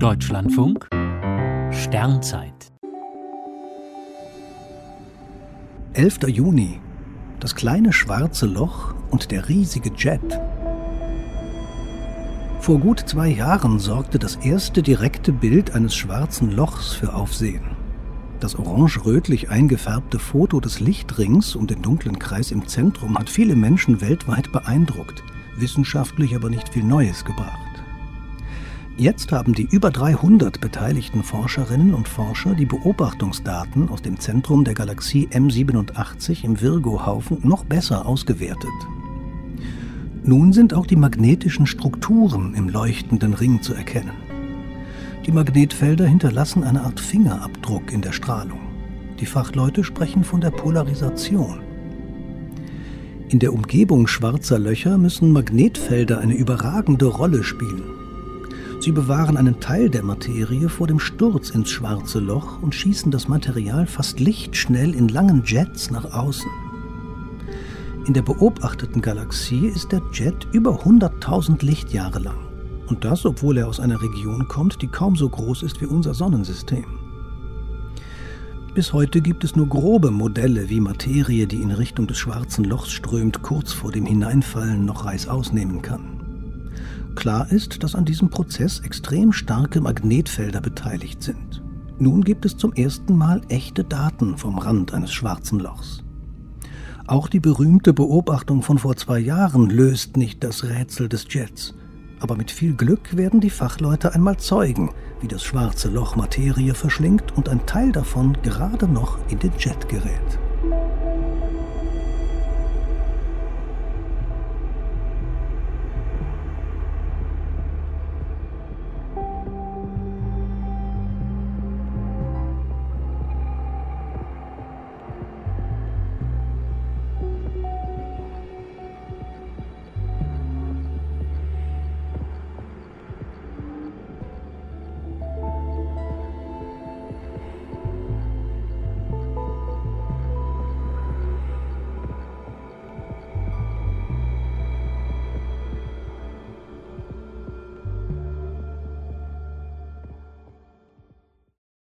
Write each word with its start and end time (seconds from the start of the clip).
Deutschlandfunk 0.00 0.88
Sternzeit 1.72 2.70
11. 5.94 6.18
Juni. 6.28 6.78
Das 7.40 7.56
kleine 7.56 7.92
schwarze 7.92 8.46
Loch 8.46 8.94
und 9.10 9.32
der 9.32 9.48
riesige 9.48 9.90
Jet. 9.96 10.40
Vor 12.60 12.78
gut 12.78 13.00
zwei 13.00 13.26
Jahren 13.26 13.80
sorgte 13.80 14.20
das 14.20 14.36
erste 14.36 14.84
direkte 14.84 15.32
Bild 15.32 15.74
eines 15.74 15.96
schwarzen 15.96 16.52
Lochs 16.52 16.94
für 16.94 17.12
Aufsehen. 17.12 17.64
Das 18.38 18.54
orange-rötlich 18.54 19.50
eingefärbte 19.50 20.20
Foto 20.20 20.60
des 20.60 20.78
Lichtrings 20.78 21.56
um 21.56 21.66
den 21.66 21.82
dunklen 21.82 22.20
Kreis 22.20 22.52
im 22.52 22.68
Zentrum 22.68 23.18
hat 23.18 23.28
viele 23.28 23.56
Menschen 23.56 24.00
weltweit 24.00 24.52
beeindruckt, 24.52 25.24
wissenschaftlich 25.56 26.36
aber 26.36 26.50
nicht 26.50 26.68
viel 26.68 26.84
Neues 26.84 27.24
gebracht. 27.24 27.67
Jetzt 29.00 29.30
haben 29.30 29.54
die 29.54 29.68
über 29.70 29.92
300 29.92 30.60
beteiligten 30.60 31.22
Forscherinnen 31.22 31.94
und 31.94 32.08
Forscher 32.08 32.56
die 32.56 32.66
Beobachtungsdaten 32.66 33.90
aus 33.90 34.02
dem 34.02 34.18
Zentrum 34.18 34.64
der 34.64 34.74
Galaxie 34.74 35.28
M87 35.30 36.42
im 36.42 36.60
Virgo-Haufen 36.60 37.38
noch 37.44 37.64
besser 37.64 38.06
ausgewertet. 38.06 38.72
Nun 40.24 40.52
sind 40.52 40.74
auch 40.74 40.84
die 40.84 40.96
magnetischen 40.96 41.68
Strukturen 41.68 42.54
im 42.56 42.68
leuchtenden 42.68 43.34
Ring 43.34 43.62
zu 43.62 43.72
erkennen. 43.72 44.10
Die 45.26 45.32
Magnetfelder 45.32 46.06
hinterlassen 46.08 46.64
eine 46.64 46.82
Art 46.82 46.98
Fingerabdruck 46.98 47.92
in 47.92 48.00
der 48.00 48.12
Strahlung. 48.12 48.58
Die 49.20 49.26
Fachleute 49.26 49.84
sprechen 49.84 50.24
von 50.24 50.40
der 50.40 50.50
Polarisation. 50.50 51.60
In 53.28 53.38
der 53.38 53.52
Umgebung 53.52 54.08
schwarzer 54.08 54.58
Löcher 54.58 54.98
müssen 54.98 55.30
Magnetfelder 55.30 56.18
eine 56.18 56.34
überragende 56.34 57.06
Rolle 57.06 57.44
spielen. 57.44 57.97
Sie 58.80 58.92
bewahren 58.92 59.36
einen 59.36 59.58
Teil 59.58 59.90
der 59.90 60.04
Materie 60.04 60.68
vor 60.68 60.86
dem 60.86 61.00
Sturz 61.00 61.50
ins 61.50 61.70
schwarze 61.70 62.20
Loch 62.20 62.62
und 62.62 62.74
schießen 62.74 63.10
das 63.10 63.26
Material 63.26 63.86
fast 63.86 64.20
lichtschnell 64.20 64.94
in 64.94 65.08
langen 65.08 65.42
Jets 65.44 65.90
nach 65.90 66.12
außen. 66.12 66.50
In 68.06 68.14
der 68.14 68.22
beobachteten 68.22 69.02
Galaxie 69.02 69.66
ist 69.66 69.92
der 69.92 70.00
Jet 70.12 70.46
über 70.52 70.84
100.000 70.84 71.64
Lichtjahre 71.64 72.20
lang. 72.20 72.38
Und 72.86 73.04
das, 73.04 73.26
obwohl 73.26 73.58
er 73.58 73.68
aus 73.68 73.80
einer 73.80 74.00
Region 74.00 74.48
kommt, 74.48 74.80
die 74.80 74.88
kaum 74.88 75.16
so 75.16 75.28
groß 75.28 75.62
ist 75.64 75.80
wie 75.80 75.86
unser 75.86 76.14
Sonnensystem. 76.14 76.86
Bis 78.74 78.92
heute 78.92 79.20
gibt 79.20 79.44
es 79.44 79.56
nur 79.56 79.68
grobe 79.68 80.10
Modelle, 80.10 80.70
wie 80.70 80.80
Materie, 80.80 81.46
die 81.46 81.60
in 81.60 81.72
Richtung 81.72 82.06
des 82.06 82.16
schwarzen 82.16 82.64
Lochs 82.64 82.92
strömt, 82.92 83.42
kurz 83.42 83.72
vor 83.72 83.90
dem 83.90 84.06
Hineinfallen 84.06 84.84
noch 84.84 85.04
Reißaus 85.04 85.52
nehmen 85.52 85.82
kann. 85.82 86.17
Klar 87.18 87.50
ist, 87.50 87.82
dass 87.82 87.96
an 87.96 88.04
diesem 88.04 88.30
Prozess 88.30 88.78
extrem 88.78 89.32
starke 89.32 89.80
Magnetfelder 89.80 90.60
beteiligt 90.60 91.20
sind. 91.20 91.64
Nun 91.98 92.22
gibt 92.22 92.44
es 92.44 92.56
zum 92.56 92.72
ersten 92.74 93.16
Mal 93.16 93.40
echte 93.48 93.82
Daten 93.82 94.36
vom 94.36 94.56
Rand 94.56 94.94
eines 94.94 95.12
schwarzen 95.12 95.58
Lochs. 95.58 96.04
Auch 97.08 97.26
die 97.26 97.40
berühmte 97.40 97.92
Beobachtung 97.92 98.62
von 98.62 98.78
vor 98.78 98.94
zwei 98.94 99.18
Jahren 99.18 99.68
löst 99.68 100.16
nicht 100.16 100.44
das 100.44 100.62
Rätsel 100.62 101.08
des 101.08 101.26
Jets. 101.28 101.74
Aber 102.20 102.36
mit 102.36 102.52
viel 102.52 102.74
Glück 102.74 103.16
werden 103.16 103.40
die 103.40 103.50
Fachleute 103.50 104.14
einmal 104.14 104.36
zeugen, 104.36 104.92
wie 105.20 105.26
das 105.26 105.42
schwarze 105.42 105.88
Loch 105.88 106.14
Materie 106.14 106.74
verschlingt 106.74 107.36
und 107.36 107.48
ein 107.48 107.66
Teil 107.66 107.90
davon 107.90 108.38
gerade 108.44 108.86
noch 108.86 109.18
in 109.28 109.40
den 109.40 109.54
Jet 109.58 109.88
gerät. 109.88 110.38